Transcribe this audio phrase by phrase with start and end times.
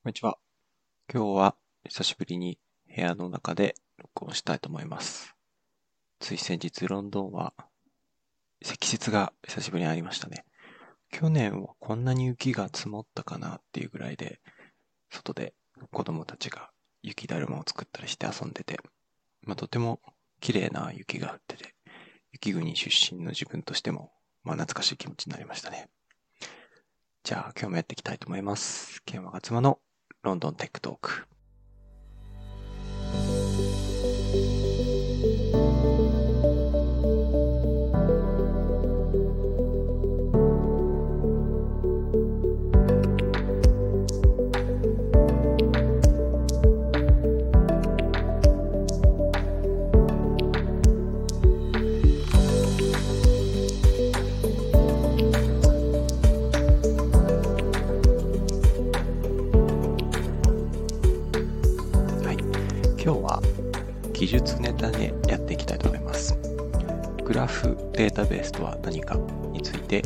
[0.00, 0.38] こんにちは。
[1.12, 2.56] 今日は久しぶりに
[2.94, 5.34] 部屋の中で録音したいと思います。
[6.20, 7.52] つい先日ロンドンは
[8.62, 10.44] 積雪が久しぶりにありましたね。
[11.10, 14.40] 去年はこんなに雪が積もったかなっていうぐらいで、
[15.10, 15.52] 外で
[15.90, 16.70] 子供たちが
[17.02, 18.78] 雪だるまを作ったりして遊んでて、
[19.42, 20.00] まあ、とても
[20.40, 21.74] 綺麗な雪が降ってて、
[22.32, 24.12] 雪国出身の自分としても、
[24.44, 25.90] まあ、懐かしい気持ちになりましたね。
[27.24, 29.02] じゃあ今日もやっていきたいと思います。
[29.02, 29.80] ケンワが妻の
[30.28, 31.37] ロンドンテックトーク。
[69.88, 70.02] て、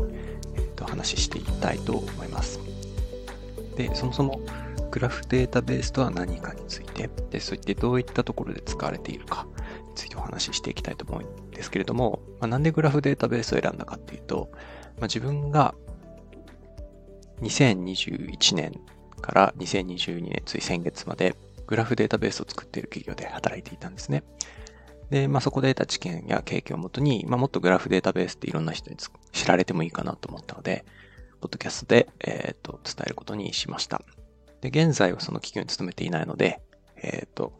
[0.56, 2.61] えっと話していきたいと思います。
[3.77, 4.41] で、そもそも
[4.91, 9.47] グラフデータベースとは何かについて、で、そういってどういったところで使われているか
[9.89, 15.74] についてお話ししていきたいと思うんですけれども、まあ、なんでグラフデータベースを選んだかっていうと、まあ、自分が
[17.41, 18.72] 2021年
[19.20, 21.34] から2022年、つい先月まで、
[21.67, 24.24] グラフデータベースを作っている企業で働いていたんですね。
[25.12, 28.96] で、まあ、そこで得た知見や経験をもとに、まあ、もっとグラフデータベースっていろんな人に
[29.30, 30.86] 知られてもいいかなと思ったので、
[31.42, 34.00] ポッドキャストで、えっ、と、伝えることにしました。
[34.62, 36.62] で、現在はその企業に勤めていないので、
[36.96, 37.52] えっ、と、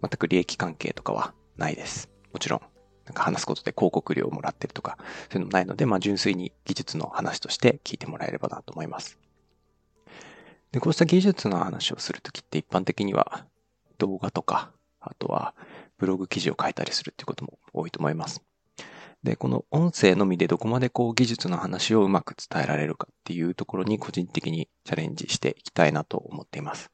[0.00, 2.08] 全く利益関係とかはないです。
[2.32, 2.60] もちろん、
[3.06, 9.18] なんか話すことで広告料をもらってるとか、そういうのもないので、まあ、純粋に技術の話として聞いてもらえればなと思います。
[10.70, 13.46] で、こうした技術の話をするときって一般的には
[13.98, 15.54] 動画とか、あとは
[16.00, 18.42] ブログ記事を書いたりするっていうことも多いと思います。
[19.22, 26.90] で、この音声のみでどこまでこう技術の話をうまく伝えられるかっていうところに個人的にチャレンジしていきたいなと思っています。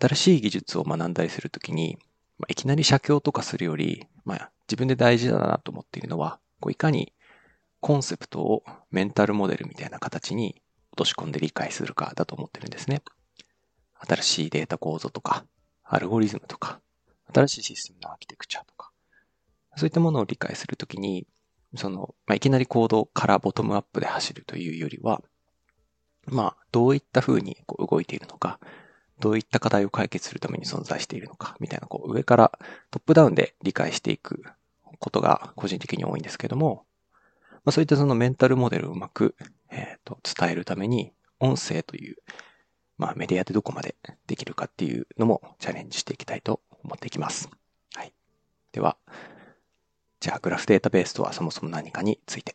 [0.00, 1.96] 新しい技術を学んだりするときに、
[2.38, 7.12] まあいきなり写経とかするより、まあ自分で大事だなと思っているのは、こういかに
[7.80, 10.60] コンセプトをメンタルモデルみたいな形に
[10.92, 13.02] 落とし込んで理解するかだと思ってるんですね。
[14.08, 15.44] 新しいデータ構造とか、
[15.84, 16.80] アルゴリズムとか、
[17.32, 18.90] 新しいシステムのアーキテクチャとか、
[19.76, 21.26] そういったものを理解するときに、
[21.76, 25.22] その、まあ、いきなりコードからボトムアップで走るというよりは、
[26.26, 28.60] まあ、どういった風にこう動いているのか、
[29.20, 32.58] どういった課題を解決するために存在しているのか、みたいな、こう、上から
[32.90, 34.44] トップダウンで理解していく
[34.98, 36.84] ことが個人的に多いんですけども、
[37.64, 39.36] まあ、そういったそのメンタルモデルをうまく、
[39.70, 42.16] えーと伝えるために、音声という、
[42.98, 43.96] まあ、メディアでどこまで
[44.28, 47.48] できるかっていうのもチャレンジしていきたいと思っていきます。
[47.94, 48.12] はい。
[48.72, 48.96] では、
[50.20, 52.54] じゃあ、グラフデータベースとはそもそも何かについて。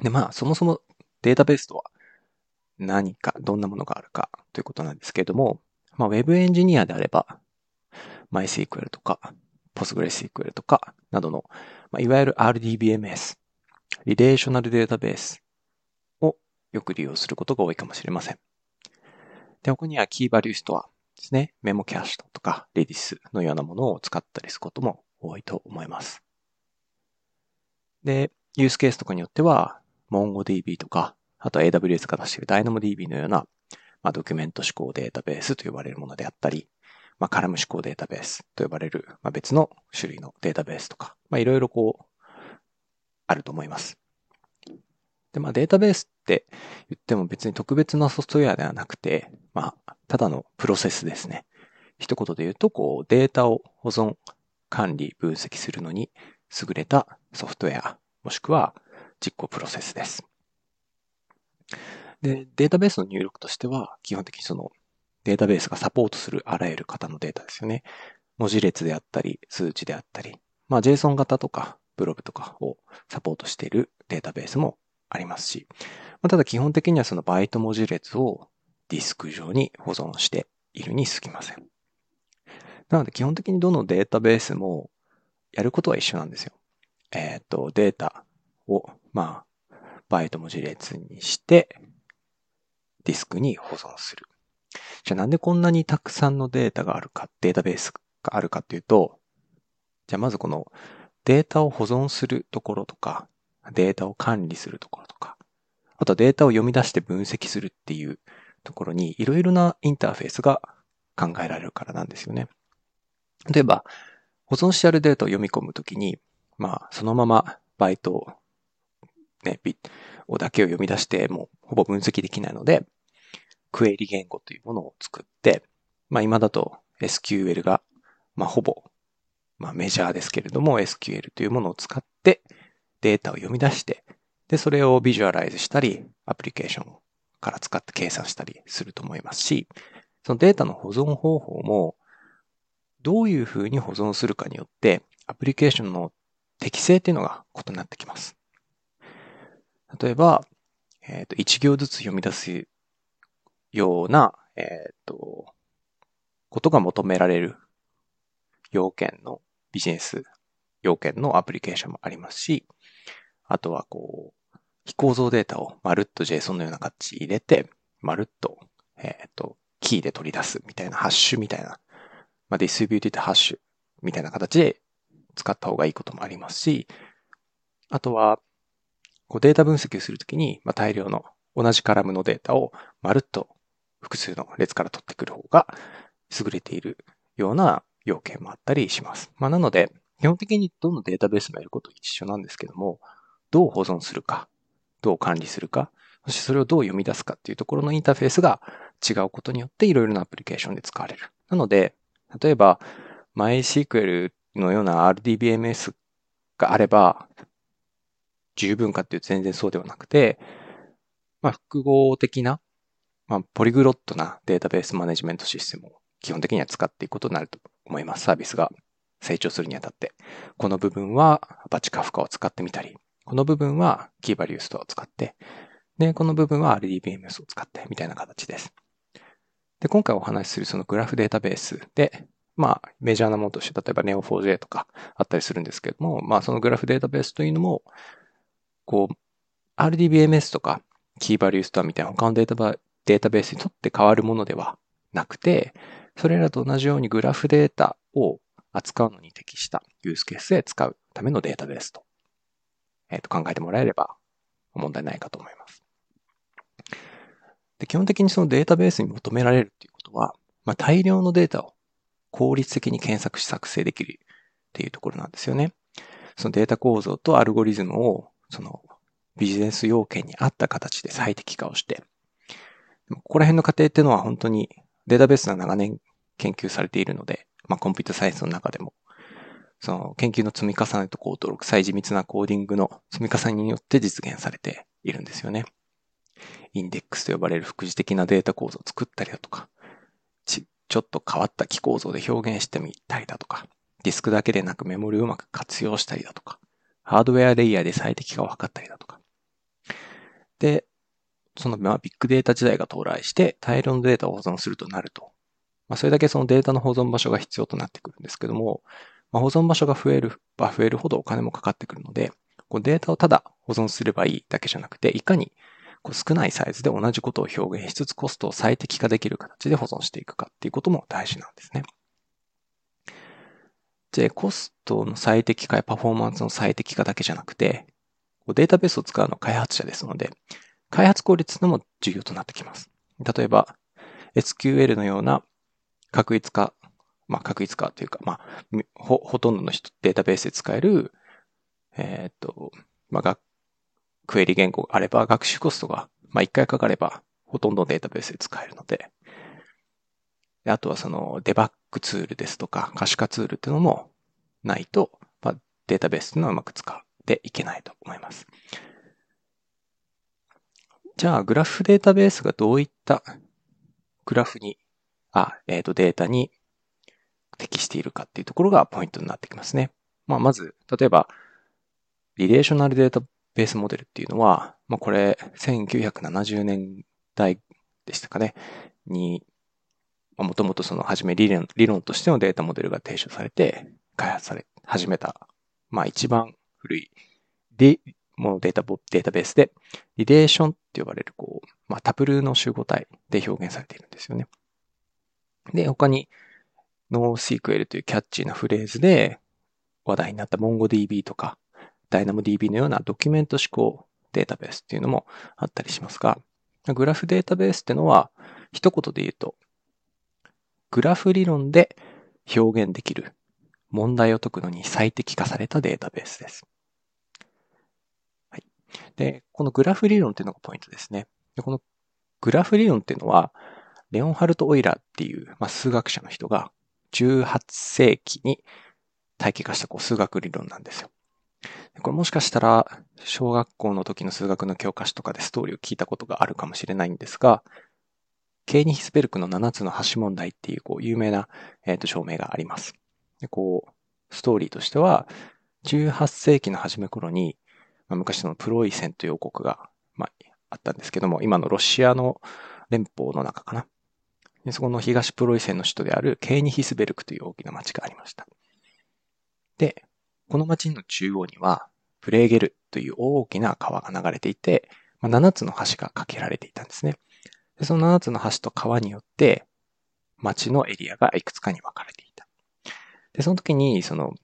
[0.00, 0.80] で、まあ、そもそも
[1.22, 1.84] データベースとは
[2.78, 5.60] 何か、どんなものがあるかということなんですけれども、
[5.96, 7.38] まあ、ウェブエンジニアであれば、
[8.32, 9.34] MySQL とか、
[9.74, 11.44] PostgreSQL とかなどの、
[11.90, 13.38] まあ、いわゆる RDBMS、
[14.04, 15.42] リレーショナルデータベース
[16.20, 16.36] を
[16.72, 18.38] よく利用することが多いかもしれません。
[19.62, 20.88] で、ここにはキーバリューストア
[21.22, 26.20] ですね、メモキャッシュとか Redis のようなものを使ったりすることも多いと思います。
[28.02, 33.46] で、ユースケースとかによっては、MongoDB とか、あと AWS が出している DynamoDB のような、
[34.02, 36.68] まあ、ドキュメント指向データベースと呼ばれるものであったり、
[37.20, 42.04] まあ、カラム指向データベースと呼ばれる、まあ、別の種類のデータベースとか、まあ、いろいろこう、
[43.28, 44.01] あると思います。
[45.32, 46.46] で、まあ、データベースって
[46.90, 51.44] 言っても別に特別なソフトウェアではなくて、まあ、ただのプロセスですね。
[51.98, 54.16] 一言で言うと、こう、データを保存、
[54.68, 56.10] 管理、分析するのに
[56.60, 58.74] 優れたソフトウェア、もしくは
[59.20, 60.24] 実行プロセスです。
[62.20, 64.70] で、データベースの入力としては、基本的にその
[65.24, 67.82] データベースがサポートするあらゆる型のデータですよね。
[68.38, 70.36] 文字列であったり、数値であったり、
[70.68, 72.78] まあ JSON 型とか、ブログとかを
[73.10, 74.78] サポートしているデータベースも
[75.14, 75.86] ありますし、ま
[76.22, 78.48] あ、ただ基本的にはそのバイト文字列を
[78.88, 81.66] ディスク上に保存しているに過ぎません。
[82.88, 84.90] なので基本的にどのデータベースも
[85.52, 86.52] やることは一緒なんですよ。
[87.10, 88.24] えっ、と、データ
[88.66, 89.76] を、まあ、
[90.08, 91.68] バイト文字列にして、
[93.04, 94.26] ディスクに保存する。
[95.04, 97.92] じゃあなんでこんなにたくさんのデータがあるか、データベース
[98.22, 99.18] があるかっていうと、
[100.06, 100.70] じゃあまずこの
[101.24, 103.28] データを保存するところとか、
[103.70, 105.36] データを管理するところとか、
[105.98, 108.18] あとデータを読み出して分析するっていう
[108.64, 110.60] ところにいろいろなインターフェースが
[111.16, 112.48] 考えられるからなんですよね。
[113.52, 113.84] 例えば、
[114.46, 116.18] 保存してあるデータを読み込むときに、
[116.58, 118.26] まあ、そのままバイトを、
[119.44, 119.76] ね、ビッ
[120.28, 122.86] をだけを読み出して、もうほぼ分析できないので、
[123.70, 125.62] クエリ言語というものを作って、
[126.08, 127.82] まあ今だと SQL が、
[128.34, 128.84] まあほぼ、
[129.58, 132.42] まあメジャーですけれども SQL というものを使って
[133.02, 134.02] データを読み出して、
[134.48, 136.96] で、それをビジュアライズしたり、アプリケーション
[137.40, 139.68] から使って計算したりすると思いますし、
[140.24, 141.96] そのデータの保存方法も、
[143.02, 146.12] どういうふうに保存するかによって、アプリケーションの
[146.60, 148.36] 適性っていうのが異なってきます。
[150.00, 150.46] 例えば、
[151.02, 152.68] えっ、ー、と、1行ずつ読み出す
[153.72, 155.46] ような、えっ、ー、と、
[156.48, 157.56] ことが求められる
[158.70, 159.40] 要件の
[159.72, 160.22] ビジネス
[160.82, 162.66] 要件のアプリケーションもありますし、
[163.52, 167.68] あとはこう、非構造データをまるっと JSON のような形入れて、
[168.00, 168.58] まるっと、
[168.96, 171.78] えっ、と、キーで取り出すみたいなハッシュみたいな、
[172.48, 173.58] まあ、 distributed hash
[174.00, 174.80] みたいな形で
[175.34, 176.88] 使った方がいいこともありますし、
[177.90, 178.38] あとは、
[179.28, 182.72] こうデータ分析をするときに、まあ、大量の同じカラムのデータを
[183.02, 183.48] まるっと
[184.00, 185.66] 複数の列から取ってくる方が
[186.38, 186.96] 優れている
[187.36, 189.30] ような要件もあったりします。
[189.36, 193.00] まあ、なので、基本的にどのデータベースもやること一緒なんですけども、
[193.52, 194.48] どう保存するか、
[195.00, 195.92] どう管理するか、
[196.24, 198.60] そしてそれをどう読み出すかっていうところのインターフェースが
[199.08, 201.22] 違うことによっていろいろなアプリケーションで使われる。
[201.50, 201.94] なので、
[202.40, 202.80] 例えば
[203.36, 205.94] MySQL のような RDBMS
[206.58, 207.28] があれば
[208.56, 210.38] 十分かっていうと全然そうではなくて、
[211.40, 212.60] まあ、複合的な、
[213.26, 218.24] まあ、ポリグロットなデータベースマネジメントシステムを基本的には使っていくことになると思います。
[218.24, 218.70] サービスが
[219.20, 220.12] 成長するにあたって。
[220.56, 221.40] この部分は
[221.70, 225.34] バチカフカを使ってみたり、この部分はキーバリューストアを使って、
[225.98, 228.72] で、この部分は RDBMS を使って、みたいな形です。
[229.80, 232.26] で、今回お話しするそのグラフデータベースで、
[232.56, 237.82] まあ、メジャーなものとして、例えば Neo4j とかあったりするんですけども、まあ、そのグラフデータベースというのも、
[238.84, 239.14] こう、
[239.80, 240.82] RDBMS とか、
[241.18, 244.78] キーバリューストアみたいな他のデータデータベースにとって変わるものでは
[245.12, 245.74] なくて、
[246.16, 248.38] それらと同じようにグラフデータを
[248.72, 252.04] 扱うのに適したユースケースで使うためのデータベースと、
[253.12, 254.16] えー、と考えてもらえれば
[254.74, 255.84] 問題ないかと思います。
[257.78, 261.74] で基本的にそのデータベースに求められるっていうことは、まあ、大量のデータを
[262.30, 264.26] 効率的に検索し作成できるっ
[264.72, 265.72] ていうところなんですよね。
[266.36, 268.82] そのデータ構造とアルゴリズムをその
[269.36, 272.02] ビジネス要件に合った形で最適化をして、
[273.10, 274.70] ここら辺の過程っていうのは本当に
[275.06, 275.98] データベースは長年
[276.38, 278.94] 研究されているので、まあ、コンピュータサイエンスの中でも、
[279.82, 285.64] その研究の積み重ねと高登録、最緻密なコーディングの積み重ねによって実現されているんですよね。
[286.72, 289.68] インデックスと呼ばれる副次的なデータ構造を作ったりだとか、
[290.46, 293.66] ちちょっと変わった機構造で表現してみたりだとか、
[294.04, 296.60] ディスクだけでなくメモリをうまく活用したりだとか、
[297.02, 299.18] ハードウェアレイヤーで最適化を図ったりだとか。
[300.60, 300.84] で、
[301.58, 305.32] そのまあビッグデータ時代が到来して大量のデータを保存するとなると、
[305.88, 308.82] まあ、それだけそのデータの保存場所が必要となってくるんですけども、
[309.32, 312.32] まあ、保存場所が増えるば増えるほどお金もかかってくるので、
[312.68, 315.52] こうデータをただ保存すればいいだけじゃなくて、いかに
[316.02, 321.82] こう少ないサイズで同じことを表現しつつコストを最適化できる形で保存していくかっていうことも大事なんですね。
[324.12, 327.86] で、コストの最適化やパフォーマンスの最適化だけじゃなくて、
[328.48, 330.30] データベースを使うのは開発者ですので、
[330.90, 332.90] 開発効率のも重要となってきます。
[333.20, 333.74] 例えば、
[334.34, 335.42] SQL のような
[336.10, 336.74] 確率化、
[337.28, 338.40] まあ、確率化というか、まあ、
[338.94, 341.12] ほ、ほとんどの人、データベースで使える、
[341.96, 342.72] えっ、と、
[343.10, 343.38] まあ、が
[344.26, 349.10] クエリ言語があれば、学習コストが、まあ、一回かかれば、ほとんどデータベースで使えるので、
[350.64, 354.10] であとはそのデバッグツールですとか可視化ツールっていうのも
[354.62, 355.10] ないと、
[355.42, 355.54] まあ、
[355.86, 358.46] データベースっていうのはうまく使っていけないと思います。
[361.16, 363.22] じゃあ、グラフデータベースがどういった
[364.24, 364.78] グラフに、
[365.30, 366.50] あ、えっ、ー、と、データに
[367.62, 369.92] 適しているかっていうところがポイントになってきますね。
[370.26, 371.28] まあ、まず、例えば、
[372.36, 373.20] リレーショナルデータ
[373.54, 377.04] ベースモデルっていうのは、まあ、これ、1970年
[377.36, 377.60] 代
[378.04, 378.54] でしたかね、
[379.06, 379.44] に、
[380.36, 385.46] もともとその、はじめ理論理論としてのデータモデルが提唱されて、開発され始めた、
[385.90, 387.10] まあ、一番古い、
[387.76, 388.00] で、
[388.36, 389.70] もうデータデータベースで、
[390.16, 394.46] リレーションって呼ばれる、こう、まあ、タプルの集合体で表現されているんですよね。
[395.72, 396.28] で、他に、
[397.12, 399.38] NoSQL というキャッチーなフレーズで
[400.04, 401.58] 話題になった MongoDB とか
[402.12, 405.26] DynamoDB のようなドキュメント指向データベースっていうのも
[405.56, 406.38] あったりしますが、
[406.86, 408.30] グラフデータベースっていうのは、
[408.72, 409.54] 一言で言うと、
[410.90, 411.96] グラフ理論で
[412.54, 413.32] 表現できる
[413.90, 416.66] 問題を解くのに最適化されたデータベースです。
[418.50, 418.64] はい。
[419.16, 421.26] で、このグラフ理論っていうのがポイントですね。
[421.56, 421.80] でこの
[422.40, 423.52] グラフ理論っていうのは、
[424.10, 426.70] レオンハルト・オイラーっていう、まあ、数学者の人が
[427.12, 428.62] 18世紀に
[429.38, 431.10] 体系化したこう数学理論なんですよ。
[432.00, 437.62] これもしかしたら、小学校の時の数学の教科書とかでストーリーを聞いたことがあるかもしれないんですが、
[438.66, 441.48] ケーニヒスベルクの7つの橋問題っていうこう有名な、
[441.84, 442.94] えー、と証明があります。
[443.40, 445.28] でこうストーリーとしては、
[445.84, 447.56] 18世紀の初め頃に、
[448.08, 450.32] まあ、昔のプロイセンという王国が、まあ、
[450.70, 452.40] あったんですけども、今のロシアの
[452.88, 453.86] 連邦の中かな。
[454.64, 458.46] でそこの東プロイセンの首都であるケーニヒスベルクという大きな町がありました。
[459.78, 460.04] で、
[460.48, 461.88] この町の中央には、
[462.20, 464.88] プレーゲルという大きな川が流れていて、
[465.20, 467.16] まあ、7つの橋が架けられていたんですね。
[467.78, 469.64] でその7つの橋と川によって、
[470.38, 472.46] 町のエリアがいくつかに分かれていた。
[473.32, 474.34] で、その時に、その、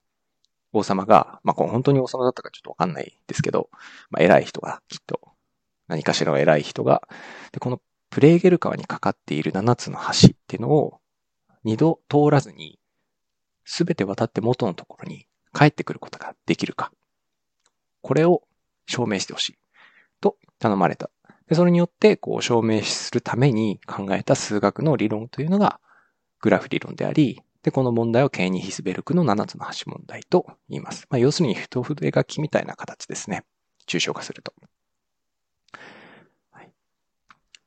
[0.73, 3.71] 王様が、まあ、本当に王様だったかちょっとわかんないですけど、
[4.11, 5.21] まあ、偉い人が、きっと、
[5.87, 7.03] 何かしらの偉い人が、
[7.53, 7.81] で、この
[8.19, 10.99] プレーゲル川にかかっている7つの橋っていうのを、
[11.63, 12.81] 二度通らずに、
[13.65, 16.91] すべて渡って元のところに帰ってくることができるか。
[18.03, 18.43] これを
[18.87, 19.59] 証明してほしい。
[20.21, 21.11] と頼まれた。
[21.49, 25.79] でそれによって、こう、証明するために考えた数学の理論というのが、
[26.41, 31.07] グラフ理論であり、で、この問題をケーニヒスベルクの7つの橋問題と言います。
[31.09, 33.45] まあ、要するに太筆書きみたいな形ですね。
[33.87, 34.53] 抽象化すると。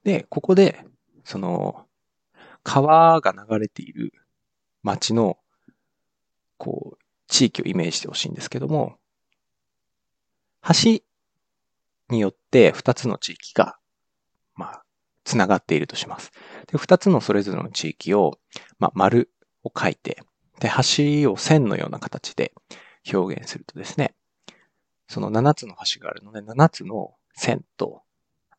[0.03, 0.84] で、ここで、
[1.24, 1.86] その、
[2.63, 4.13] 川が流れている
[4.84, 5.38] 町の、
[6.58, 8.98] こう、地域をイメージしてほしいんですけども、
[10.63, 11.01] 橋
[12.10, 13.77] によって2つの地域が、
[14.55, 14.84] まあ、
[15.24, 16.31] つながっているとします。
[16.67, 18.39] で、2つのそれぞれの地域を、
[18.79, 19.31] まあ、丸
[19.63, 20.24] を書いて、
[20.60, 22.53] で、橋を線のような形で
[23.12, 24.13] 表現するとですね、
[25.08, 28.03] その7つの橋があるので、7つの線と、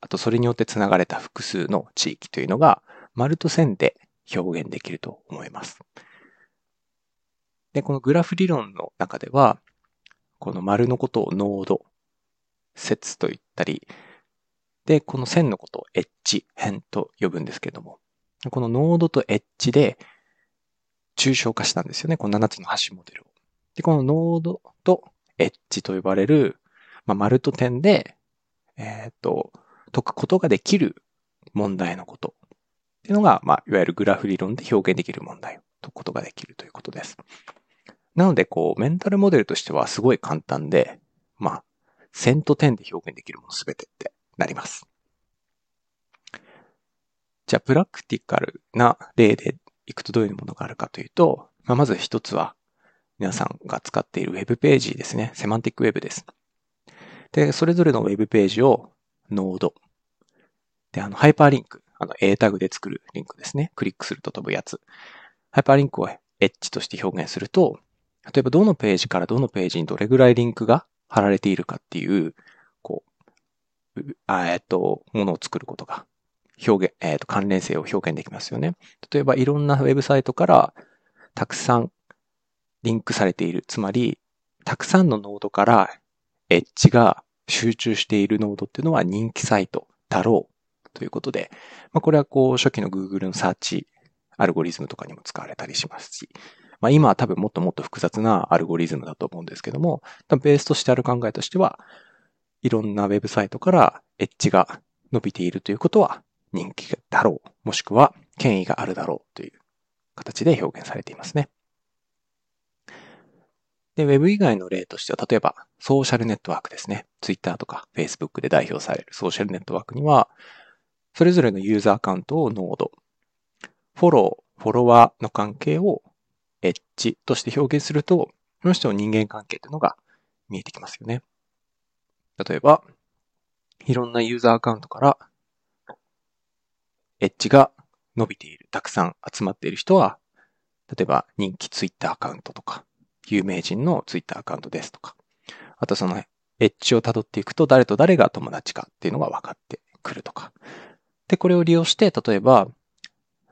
[0.03, 2.83] あとそれによってつながれた複数の地域というのが、
[3.15, 3.97] 丸と線で
[4.35, 5.79] 表現できると思います。
[7.73, 9.61] で、このグラフ理論の中では、
[10.41, 11.87] この丸のことをノード、
[12.75, 13.87] 節と言ったり、
[14.85, 18.01] で、この線のことをエッジ、辺と呼ぶんですけども、
[18.51, 19.99] このノードとエッジで
[21.17, 22.17] 抽象化したんですよね。
[22.17, 23.27] この7つの橋モデルを。
[23.77, 26.57] で、このノードとエッジと呼ばれる、
[27.07, 28.17] まあ、丸と点で、
[28.77, 29.53] えっ、ー、と、
[29.93, 31.03] 解くことができる
[31.53, 32.49] 問題のことっ
[33.03, 37.17] ていうのが、まあ、いわゆるグラフ理論で表現できる問題を解くことができるということです。
[38.15, 40.99] なので、こう、メンタルモデルとしてはすごい簡単で、
[41.39, 41.65] まあ、
[42.13, 44.87] 線と点で表現できるものすべてってなります。
[47.47, 49.57] じゃあ、プラクティカルな例で
[49.87, 52.55] いくとどういうものがあるかというと、まあ、まず一つは、
[53.19, 55.31] 皆さんが使っているウェブページですね。
[55.35, 56.27] セマンティックウェブです。
[57.31, 58.91] で、それぞれのウェブページを
[59.31, 59.75] ノード。
[60.93, 61.83] で、あの、ハイパーリンク。
[61.99, 63.73] あの、A タグで作るリンクですね。
[63.75, 64.81] クリックすると飛ぶやつ。
[65.51, 67.79] ハイパーリンクをエッジとして表現すると、
[68.25, 72.35] 例えばどのページからどのページにどれぐらいリンクが貼られているかっていう、
[72.83, 73.03] こ
[73.97, 76.07] う、えっと、ものを作ることが、
[76.67, 78.75] 表現、えっと、関連性を表現できますよね。
[79.11, 80.75] 例えばいろんなウェブサイトから
[81.35, 81.91] たくさん
[82.83, 83.65] リンクされている。
[83.67, 84.19] つまり、
[84.65, 85.91] たくさんのノードから
[86.49, 90.52] エッジが集中しているノードっていうのは人気サイトだろう
[90.95, 91.51] ということで、
[91.93, 93.87] まあ、これはこう初期の Google のサーチ
[94.37, 96.29] アルゴリズムとかにも使われたりしますし、
[96.81, 101.79] まあ今は多分もっともっと複雑なアルゴリズムだと思うんですけども、ベースとしてある考えとしては、
[102.63, 104.81] いろんなウェブサイトからエッジが
[105.13, 106.23] 伸びているということは
[106.53, 109.53] 人気だろう、もしくは権威があるだろうという
[110.15, 111.49] 形で表現されていますね。
[113.95, 117.07] で、ウェブ以外の例としては、例えばソーシャルネットワークですね。
[117.21, 120.29] Twitter とか Facebook で代表されるソーシャルネットワークには、
[121.15, 122.91] それぞれのユーザーアカウントをノード、
[123.95, 126.03] フォロー、フォロワーの関係を
[126.63, 128.31] エッジとして表現すると、
[128.63, 129.97] その人の人間関係というのが
[130.49, 131.23] 見えてきますよね。
[132.49, 132.83] 例えば、
[133.87, 135.19] いろんなユーザーアカウントから、
[137.21, 137.71] エッジが
[138.17, 140.19] 伸びている、たくさん集まっている人は、
[140.97, 142.85] 例えば人気ツイッターアカウントとか、
[143.29, 145.17] 有名人のツイッターアカウントですとか、
[145.77, 146.27] あとそのエ
[146.67, 150.53] ッジを辿っていくと誰と誰が友達かっていうのが分かってくるとか。
[151.33, 152.69] で、これを利用して、例えば、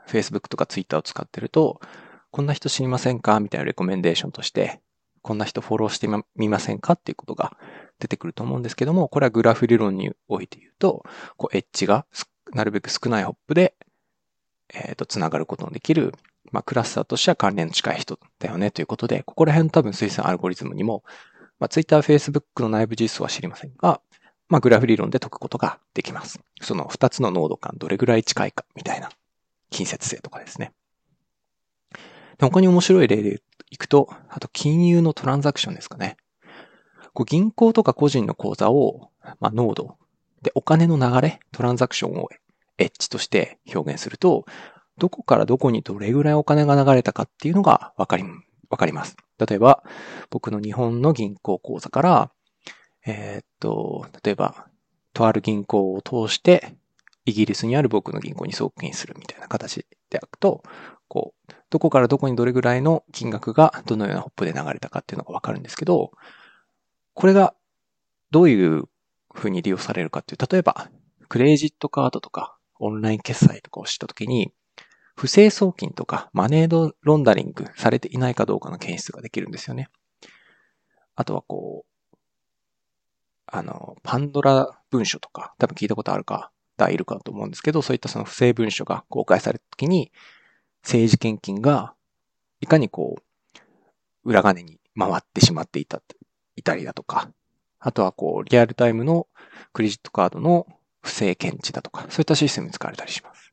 [0.06, 1.80] Facebook とか Twitter を使ってると、
[2.30, 3.40] こんな人知りませんか？
[3.40, 4.82] みたいなレコメンデーションとして、
[5.22, 6.06] こんな人フォローして
[6.36, 6.92] みませんか？
[6.92, 7.56] っていうことが
[7.98, 11.06] 出てくると思うんですけども、これはグラフ理論において言うと、
[11.38, 12.04] こうエッジが
[12.52, 13.74] なるべく少ないホップで
[14.72, 16.14] えっ、ー、と、つながることのできる、
[16.52, 21.02] まあ、クラスターとしては関連の近い人だよねということで、ここら辺多分推薦アルゴリズムにも、
[21.58, 24.00] まあ、Twitter、Facebook の内部実装は知りませんが、
[24.50, 26.40] まあ、グラフ理論で解くことができます。
[26.60, 29.08] その2つのノード間どれぐらい近いかみたいな
[29.70, 30.72] 近接性とかですね。
[32.38, 33.40] 他に面白い例で
[33.70, 36.16] いくと、あと金融のトランザクションですかね。
[37.14, 39.96] こう銀行とか個人の口座を、まあ、ノード
[40.42, 42.28] でお金の流れ、トランザクションを
[42.78, 44.46] エッジとして表現すると、
[44.98, 48.24] どこからどこにどれぐらいお金が流れたかっていうのがわかり、
[48.68, 49.16] わかります。
[49.38, 49.84] 例えば、
[50.28, 52.30] 僕の日本の銀行口座から、
[53.06, 54.66] えー、っと、例えば、
[55.12, 56.74] とある銀行を通して、
[57.24, 60.62] イギリスにある僕の銀行に送金するみたいな形であくと、
[61.08, 66.12] こう、どこからどこにどれぐらいの金額がどのようなホップで流れたかっていうのがわかるんですけど、
[67.14, 67.54] これが
[68.30, 68.84] どういう
[69.32, 70.90] ふうに利用されるかっていう、例えば、
[71.28, 74.52] クレジットカードとかオンライン決済とかをしたときに、
[75.14, 79.88] 不正送金とかマネードロンダリングされていないかどうかの検出ができるんですよね。
[81.14, 81.89] あとはこう、
[83.52, 86.50] あの、パンドラ文書とか、多分聞いたことあるか、
[86.88, 90.10] いるかと思うんですけど、そういったその不正文書が公開されたときに、
[90.82, 91.92] 政治献金が
[92.60, 93.60] いかにこう、
[94.24, 96.00] 裏金に回ってしまっていた、
[96.56, 97.30] いたりだとか、
[97.78, 99.26] あとはこう、リアルタイムの
[99.72, 100.66] クレジットカードの
[101.02, 103.52] 不正検知だとか、そういったシステムに使われたりします。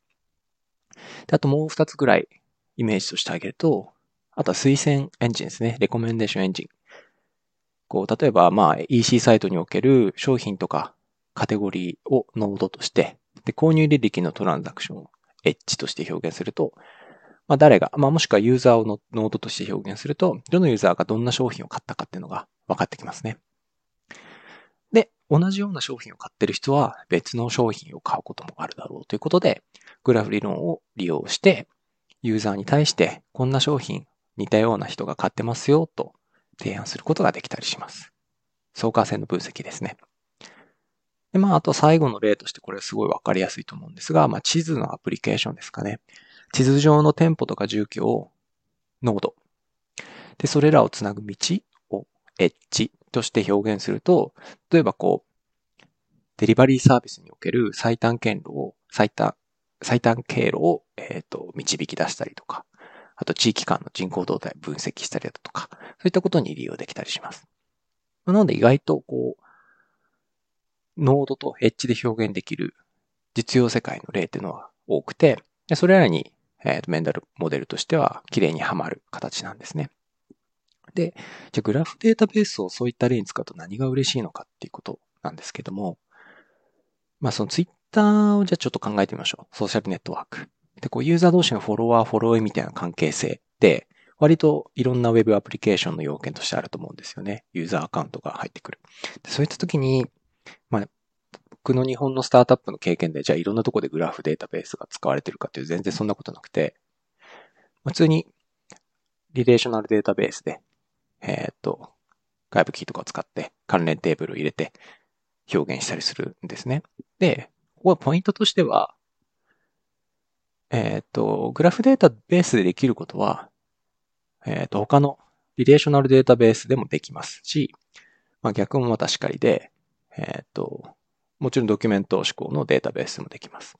[1.28, 2.28] であともう二つぐらい
[2.78, 3.92] イメージとしてあげると、
[4.32, 5.78] あとは推薦エンジンですね。
[5.80, 6.77] レコメンデーションエンジン。
[7.88, 10.94] こう、例えば、まあ、EC サイトにおける商品とか
[11.34, 15.12] カテゴリーをノードとして、で、購入履歴のトランザクションを
[15.44, 16.74] エッジとして表現すると、
[17.48, 23.38] まあ、誰が、まあ、もしくはユーザーをノードとして表現すると、どのユーザーがどんな商品を買ったかっていうのが分かってきますね。
[24.92, 29.64] で、同じような商品を買ってる人は別の商品を買うこともあるだろうということで、
[30.04, 31.68] グラフ理論を利用して、
[32.22, 36.14] ユーザーに対してこんな商品似たような人が買ってますよと
[36.60, 38.12] 提案することができたりします。
[38.74, 39.98] 相関性の分析ですね。
[41.34, 46.00] で、まあ、あと最後の例としてこれすごいわかりやすいと思うんですが、まあ、地図のアプリケーションですかね。
[46.54, 48.32] 地図上の店舗とか住居を
[49.04, 49.36] ノード。
[50.38, 51.36] で、それらをつなぐ道
[51.90, 52.08] を
[52.40, 54.34] エッジとして表現すると、
[54.72, 55.84] 例えばこう、
[56.38, 59.36] デリバリーサービスにおける最短経路を、最短、
[59.82, 62.66] 最短経路を、えっ、ー、と、導き出したりとか、
[63.18, 67.48] あと地域間の人口動態分析したりだとか、そういったことに利用できたりします。
[68.26, 72.74] なので意外とこう、ノードとエッジで表現できる
[73.34, 75.44] 実用世界の例っていうのは多くて、
[75.76, 76.32] それらに
[76.64, 79.90] えー、メンタルモデルとしては綺麗にはまる形なんですね。
[80.94, 81.14] で、
[81.52, 85.98] じゃグラフデータベースをそういった例に使うと何が嬉しいのかっていうことなんですけども、
[87.20, 89.56] まあそのツイッターをじゃあちょっと考えてみましょう。
[89.56, 90.50] ソーシャルネットワーク。
[90.82, 93.88] で、こうユーザー同士のフォロワー、フォローみたいな関係性で、
[94.20, 97.46] 割といろんなウェブアプリケーションの要件としてあると思うんですよね。
[97.54, 98.80] ユーザーアカウントが入ってくる。
[99.24, 100.08] でそういった時に、
[100.70, 100.90] まあ、
[101.52, 106.76] 僕の日本のスタートアップの経験で、じゃあいろんなとこでグラフデータベースが使われてるかっていう全然そんなことなくて、
[107.86, 108.26] 普通に
[109.34, 110.60] リレーショナルデータベースで、
[111.22, 111.92] えっ、と、
[112.50, 114.72] 外部キーとかを使って関連テーブルを入れて
[115.54, 116.84] 表現したりするんですね。
[117.20, 118.96] で、ここはポイントとしては、
[120.70, 123.50] えっ、と、グラフデータベースでできることは、
[124.46, 125.18] えっ、と、他の
[125.58, 127.74] リレーショナルデータベースでもできますし、
[128.42, 129.72] まあ、逆もまたしかりで、
[130.18, 130.96] えっ、と、
[131.40, 133.78] もちろんドキュメント思考のデータベースもできます。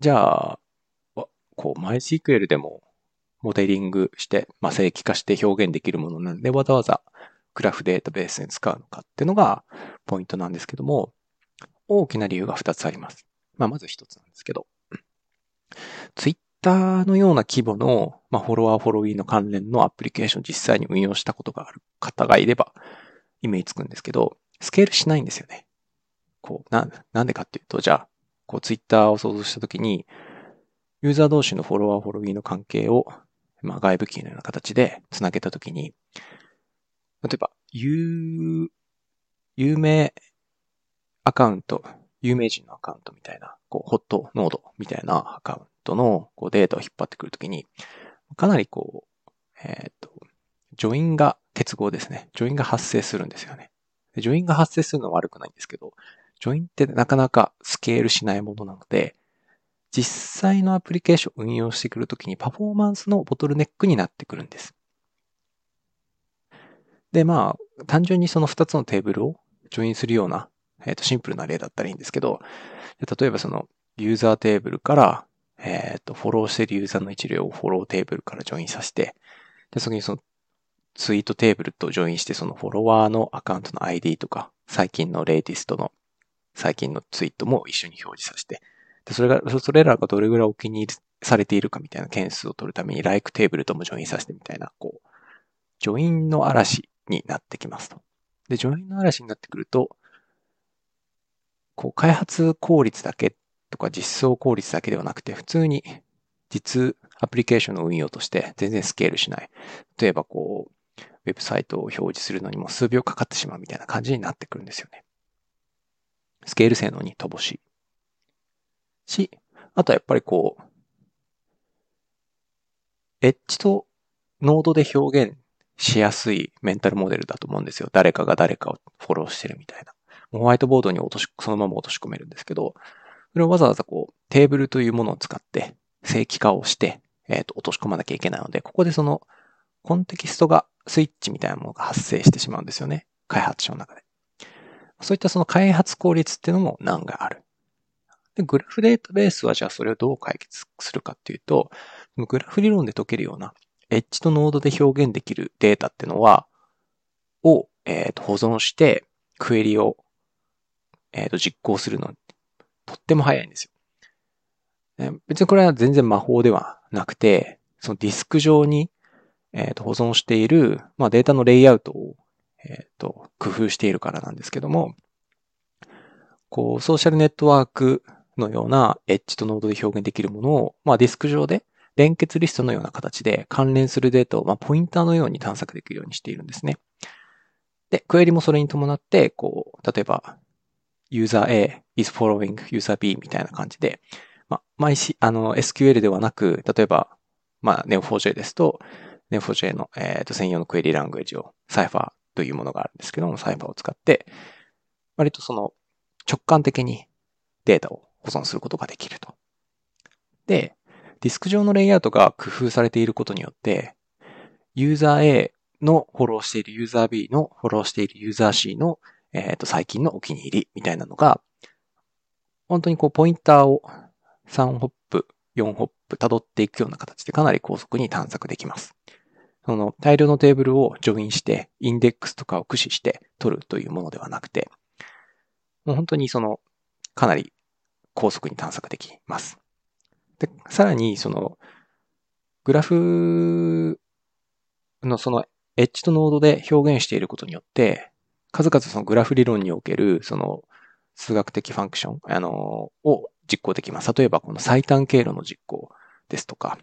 [0.00, 0.58] じゃあ、
[1.14, 2.82] こう、MySQL でも
[3.42, 7.02] モデリングして、まあ、正規化して表現できるものなんで、わざわざ
[7.54, 9.64] グラフデータベースに使うのかっていうのが
[10.06, 11.12] ポイントなんですけども、
[11.88, 13.26] 大きな理由が2つあります。
[13.56, 14.66] まあ、まず1つなんですけど、
[16.14, 22.72] Twitter のような規模の、まあ、フォロワー、フォロウィーの関連のアプリケーションを実際に運用したことがある方がいれば、
[23.42, 25.66] イメージつくんですけど、スケールしないんですよね。
[26.40, 28.08] こう、な、なんでかっていうと、じゃあ、
[28.46, 30.06] こう、ツイッターを想像したときに、
[31.02, 33.06] ユーザー同士のフォロワー、フォロウィーの関係を、
[33.62, 35.94] まあ、外部キーのような形で繋げたときに、
[37.22, 38.70] 例えば、有、
[39.56, 40.14] 有名
[41.24, 41.84] アカウント、
[42.22, 47.66] 有名人のアカウントみたいな、こう、 hot node みたいなアカウントのこうデータを引っ張ってくるときに、
[48.36, 49.30] かなりこう、
[49.62, 50.10] えっ、ー、と、
[50.76, 52.28] ジョインが、結合ですね。
[52.34, 53.70] ジョインが発生するんですよね。
[54.16, 55.92] ジョインが発生するのは悪くないんですけど、
[56.40, 59.16] ジョインってなかなかスケールしないものなので、
[59.90, 64.74] 実際のアプリケーションを運用してくるときにパフォーマンスのボトルネックになってくるんです。
[67.10, 69.36] で、まあ、単純にその2つのテーブルを
[69.70, 70.48] ジョインするような、
[70.86, 72.40] えっ、ー、と、シンプルな例だったらいいんですけど、
[73.20, 75.24] 例えばそのユーザーテーブルから、
[75.58, 79.14] えっ、と、フォローしてるユーザーの一覧をフォローテーブルからジョインさせて、
[79.72, 80.22] で、そこにその
[80.94, 85.92] ツイートテーブルとジョインして、そのフォロワーのアカウントの ID とか、最近の latest の
[86.54, 88.60] 最近のツイートも一緒に表示させて、
[89.04, 95.08] で、それが、それらがどれぐらいお気に入りされているかみたいな件数を取るために、ライクテーブルともジョインさせてみたいな、こう、
[95.78, 98.02] ジョインの嵐になってきますと。
[98.48, 99.96] で、ジョインの嵐になってくると、
[101.78, 103.36] こう、開発効率だけ
[103.70, 105.84] とか実装効率だけではなくて、普通に
[106.50, 109.48] 実アプリケーションの運用として全然スケールしない。
[109.96, 115.04] 例えばこう、ウェブサイトを表示するのにも数秒かかってしまうみたいな感じになってくるんですよね。
[116.46, 117.60] スケール性能に乏しい。
[119.06, 119.30] し、
[119.76, 120.62] あとはやっぱりこう、
[123.20, 123.86] エッジと
[124.40, 125.36] ノードで表現
[125.76, 127.88] しやすいメンタルモデルだと思うんですよ。
[127.92, 129.92] 誰かが誰かをフォローしてるみたいな。
[130.32, 132.74] ホワイトボードに落とし、そのまま落とし込めるんですけど、
[133.32, 139.22] それをわざわざこう、テーブルというものを使って、正規化をして、えっ、ー、と、落とし込まなきゃいけないので、ここでその、
[139.82, 143.06] コンテキストが、スイッチみたいなものが発生してしまうんですよね。
[143.26, 144.02] 開発者の中で。
[145.00, 147.42] そういったその開発効率っていうのも難がある。
[148.34, 151.70] で、グラフデータベースはじゃあそれをどう解決するかっていうと、
[152.16, 153.52] グラフ理論で解けるような、
[153.90, 156.46] エッジとノードで表現できるデータっていうのは、
[157.42, 159.04] を、えー、と保存して、
[159.38, 159.96] クエリを、
[161.12, 162.12] えー、と実行するの、
[162.86, 163.70] とっても早いんです
[164.98, 165.14] よ。
[165.28, 168.90] 別にこれは全然魔法ではなくて、そのディスク上に、
[169.52, 172.16] えー、と保存している、まあ、データのレイアウトを
[172.64, 174.94] えっ、ー、と、工夫しているからなんですけども、
[176.48, 178.02] こう、ソーシャルネットワーク
[178.36, 181.64] のようなエッジとノードで表現できるものを、まあ、ディスク上で
[181.96, 186.76] 連結リストのような形で関連するデータを、まあ、ポインターのように探索できるようにしているんですね。
[187.90, 190.36] で、クエリもそれに伴って、こう、例えば、
[191.10, 194.00] ユーザー A is following user B みたいな感じで、
[194.48, 197.08] まあ、毎し、あの、SQL ではなく、例えば、
[197.60, 198.80] まあ、Neo4j ですと、
[199.30, 204.26] Neo4j の、えー、と専用のクエリラングエージを Cypher というものがあるんですけども、サイファーを使って、
[205.16, 205.72] 割とその
[206.30, 207.06] 直感的に
[207.64, 209.34] データを保存することができると。
[210.46, 210.76] で、
[211.20, 213.94] ディスク上のレイアウトが工夫されていることによって、
[214.74, 218.98] ユーザー A のフォローしているユーザー B のフォローしているユーザー C の、
[219.46, 221.40] えっ、ー、と、最近のお気に入りみたいなのが、
[222.68, 223.82] 本当にこう、ポインターを
[224.48, 228.94] 3ホップ、4ホップ辿っていくような形でかなり高速に探索できます。
[229.64, 234.70] その大量のテーブルをジョインして、インデックスとかを駆使して取るというものではなくて、
[235.84, 236.60] もう本当にその、
[237.14, 237.52] かなり
[238.14, 239.58] 高速に探索できます。
[240.38, 241.58] で、さらに、その、
[242.64, 244.00] グラフ
[245.02, 245.44] のその
[245.76, 248.07] エッジとノードで表現していることによって、
[248.52, 250.62] 数々そのグラフ理論における、その、
[251.14, 254.12] 数学的ファンクション、あの、を実行できます。
[254.14, 255.90] 例えば、この最短経路の実行
[256.28, 256.78] ですとか、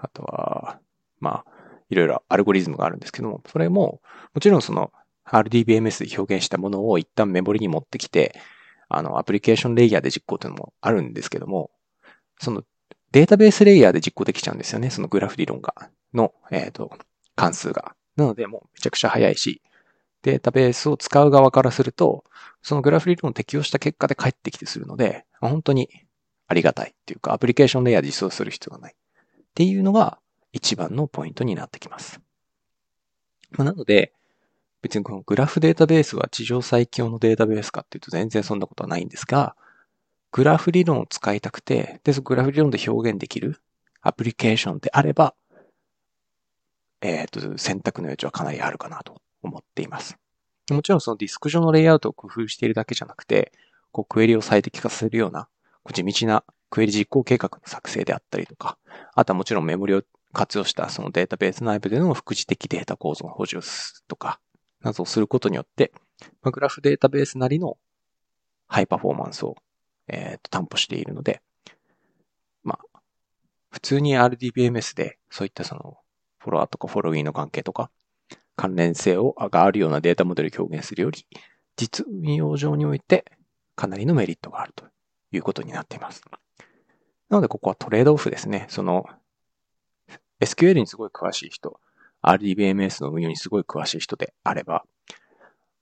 [0.00, 0.78] あとは、
[1.20, 1.54] まあ、
[1.88, 4.00] いろいろアルゴリズムがあるんですけども、それも、
[4.34, 4.92] もちろんその
[5.26, 8.38] RDBMS で表現したものを一旦メモリに持ってきて、
[8.88, 11.70] あの、アプリケーションレイヤーで実行というのもあるんですけども、
[12.38, 12.62] その
[13.12, 14.90] データベースレイヤーで実行できちゃうんですよね。
[14.90, 16.90] そのグラフ理論が、の、えっ、ー、と、
[17.36, 17.94] 関数が。
[18.16, 19.62] なので、もうめちゃくちゃ早いし、
[20.24, 22.24] データベースを使う側からすると、
[22.62, 25.90] そのグラフ理論を適用した結果で返ってきてするので、本当に
[26.48, 28.94] ありがたいっていうか、アプリケーションレイヤーで実装する必要がない。
[28.94, 30.18] っていうのが、
[30.54, 32.20] 一番のポイントになってきます。
[33.50, 34.14] ま、なので、
[34.80, 39.56] 別にこのグラフデータベースは地上最強のデータベースかっていうと全然そんなことはないんですが、
[40.32, 43.60] グラフ理論を使いたくて、で、そのグラフ理論で表現できる
[44.00, 45.34] アプリケーションであれば、
[47.02, 50.18] えっ、ー、と、選択の余地はかなりあるかなと思っています。
[50.70, 53.52] もちろんそのディスク上のレイアウトを工夫しているだけじゃなくて、
[53.92, 55.48] こうクエリを最適化させるような、
[55.92, 58.78] 地道なクエリ実行計画の作成であったりとか、
[59.14, 60.02] あとはもちろんメモリを
[60.32, 63.60] 活用したそのデータベース内部での副次的データ構造の補充
[64.08, 64.40] とか、
[64.82, 65.92] などをすることによって、
[66.42, 67.78] まあ、グラフデータベースなりの
[68.66, 69.56] ハイパフォーマンスを、
[70.08, 71.40] えー、と担保しているので、
[72.62, 73.00] まあ、
[73.70, 75.96] 普通に RDBMS でそういったその
[76.38, 77.90] フォロワーとかフォローインの関係とか
[78.56, 81.26] 関連性をがあるようなデータモデルを表現するより、
[81.76, 83.24] 実運用上において
[83.76, 84.84] かなりのメリットがあると
[85.32, 86.22] いうことになっています。
[87.28, 88.66] なので、ここはトレードオフですね。
[88.68, 89.06] その
[90.40, 91.80] SQL にすごい詳しい人、
[92.22, 94.84] RDBMS の運用にすごい詳しい人であれば、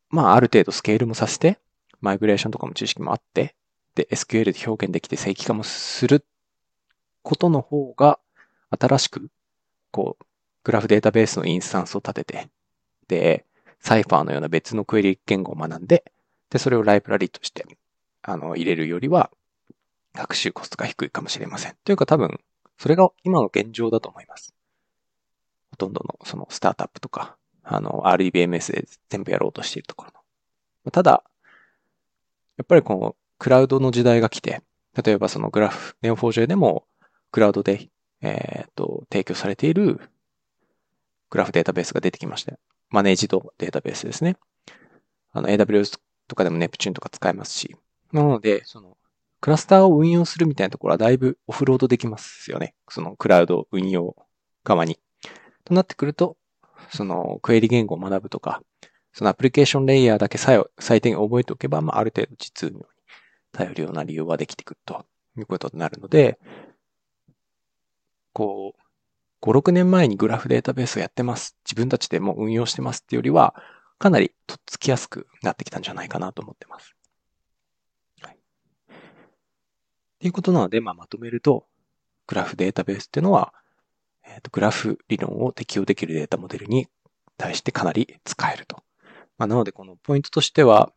[0.09, 1.59] まあ、ある程度スケールもさせて、
[2.01, 3.55] マイグレーションとかも知識もあって、
[3.95, 6.25] で、SQL で表現できて正規化もする
[7.23, 8.19] ことの方が、
[8.79, 9.29] 新しく、
[9.91, 10.25] こう、
[10.65, 12.49] グラフデータベースのインスタンスを立てて、
[13.81, 16.05] サイファーのような別のクエリ言語を学んで、
[16.51, 17.65] で、それをライブラリとして、
[18.23, 19.31] あの、入れるよりは、
[20.15, 21.77] 学習コストが低いかもしれません。
[21.85, 22.41] というか多分、
[22.79, 24.55] それが今の現状だと思います。
[25.71, 30.13] ほとんどのそのスタートアップとか、あの、RDBMS で全部やろうとしているところ
[30.85, 30.91] の。
[30.91, 31.25] ただ、
[32.59, 34.63] やっぱりこのクラウドの時代が来て、
[35.03, 36.85] 例えばそのグラフ、ネオ 4J でも
[37.31, 37.89] クラウドで、
[38.21, 40.01] えっ、と、提供されている
[41.31, 42.59] グラフデータベースが出てきまして、
[42.93, 44.37] マネージドデータベースですね。
[45.33, 47.75] あの、AWS とかでも Neptune とか使えますし。
[48.13, 48.97] なので、その、
[49.41, 52.75] クラスターを運用するみたいなところはだいぶオフロードできますよね。
[52.89, 54.15] そのクラウド運用
[54.63, 55.01] 側に。
[55.65, 56.37] となってくると、
[56.91, 58.63] そのクエリ言語を学ぶとか、
[59.13, 60.65] そのアプリケーションレイヤーだけ最
[61.01, 62.87] 低限覚えておけば、まあ、ある程度実運用に
[63.53, 65.05] 頼るような理由はできてくると
[65.37, 66.39] いうことになるので、
[68.33, 68.82] こう、
[69.43, 71.57] 5、6年前にグラフデータベースをやってます。
[71.65, 73.57] 自分たちでも運用してますっていうよりは、
[73.99, 76.95] かなりとっつきやすくなってきたんじゃないかなと思ってます。
[78.21, 78.35] はい。
[78.35, 78.39] っ
[80.21, 81.67] ていうことなので、まあ、まとめると、
[82.29, 83.53] グラフデータベースっていうのは、
[84.25, 86.87] えっ、ー、と、グラフ理論を適用できるデータモデルに
[87.37, 88.77] 対してかなり使えると。
[89.39, 90.93] まあ、なので、このポイントとしては、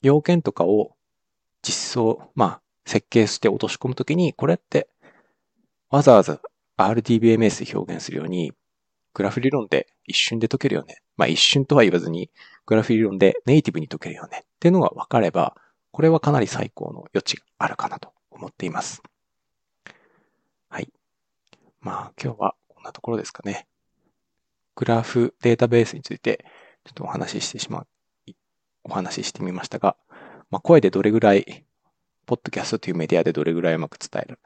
[0.00, 0.96] 要件とかを
[1.60, 4.88] 実装、まあ、設計して落とし込むときに、これって、
[5.90, 6.40] わざわざ
[6.88, 8.52] RDBMS で表現するように、
[9.12, 11.02] グラフ理論で一瞬で解けるよね。
[11.16, 12.30] まあ一瞬とは言わずに、
[12.66, 15.56] グラフ理論でネイティブに解けるよねっていうのが分かれば、
[15.90, 19.02] これはかなり最高の余地があるかなと思っています。
[20.68, 20.88] はい。
[21.80, 23.66] まあ今日はこんなところですかね。
[24.76, 26.44] グラフデータベースについて
[26.84, 27.86] ちょっとお話ししてしまう、
[28.84, 29.96] お話ししてみましたが、
[30.50, 31.64] まあ声でどれぐらい、
[32.26, 34.38] ポッドキャストというメディアでどれぐらいうまく伝える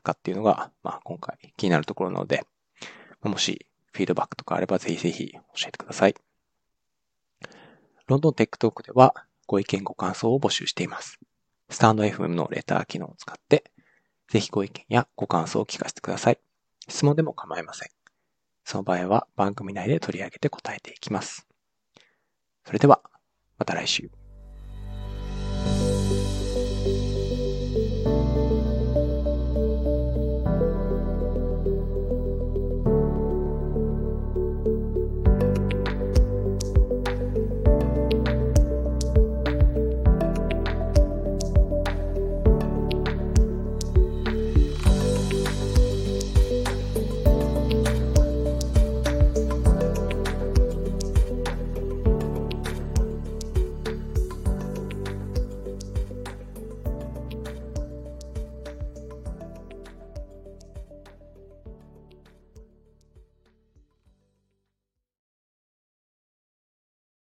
[0.00, 2.44] かっていうのが、まあ今回気になるところなので、
[3.22, 6.14] もしフィードバックとかあればぜひぜひ教えてください。
[8.06, 9.14] ロンドンテックトークでは
[9.46, 11.18] ご意見ご感想を募集しています。
[11.68, 13.64] スタンド FM のレター機能を使って、
[14.28, 16.38] ぜひご意見やご感想を聞かせてください。
[16.88, 17.88] 質問でも構いません。
[18.64, 21.46] その場合は番組内で取り上げて答えていきます。
[22.64, 23.00] それでは、
[23.58, 24.19] また来週。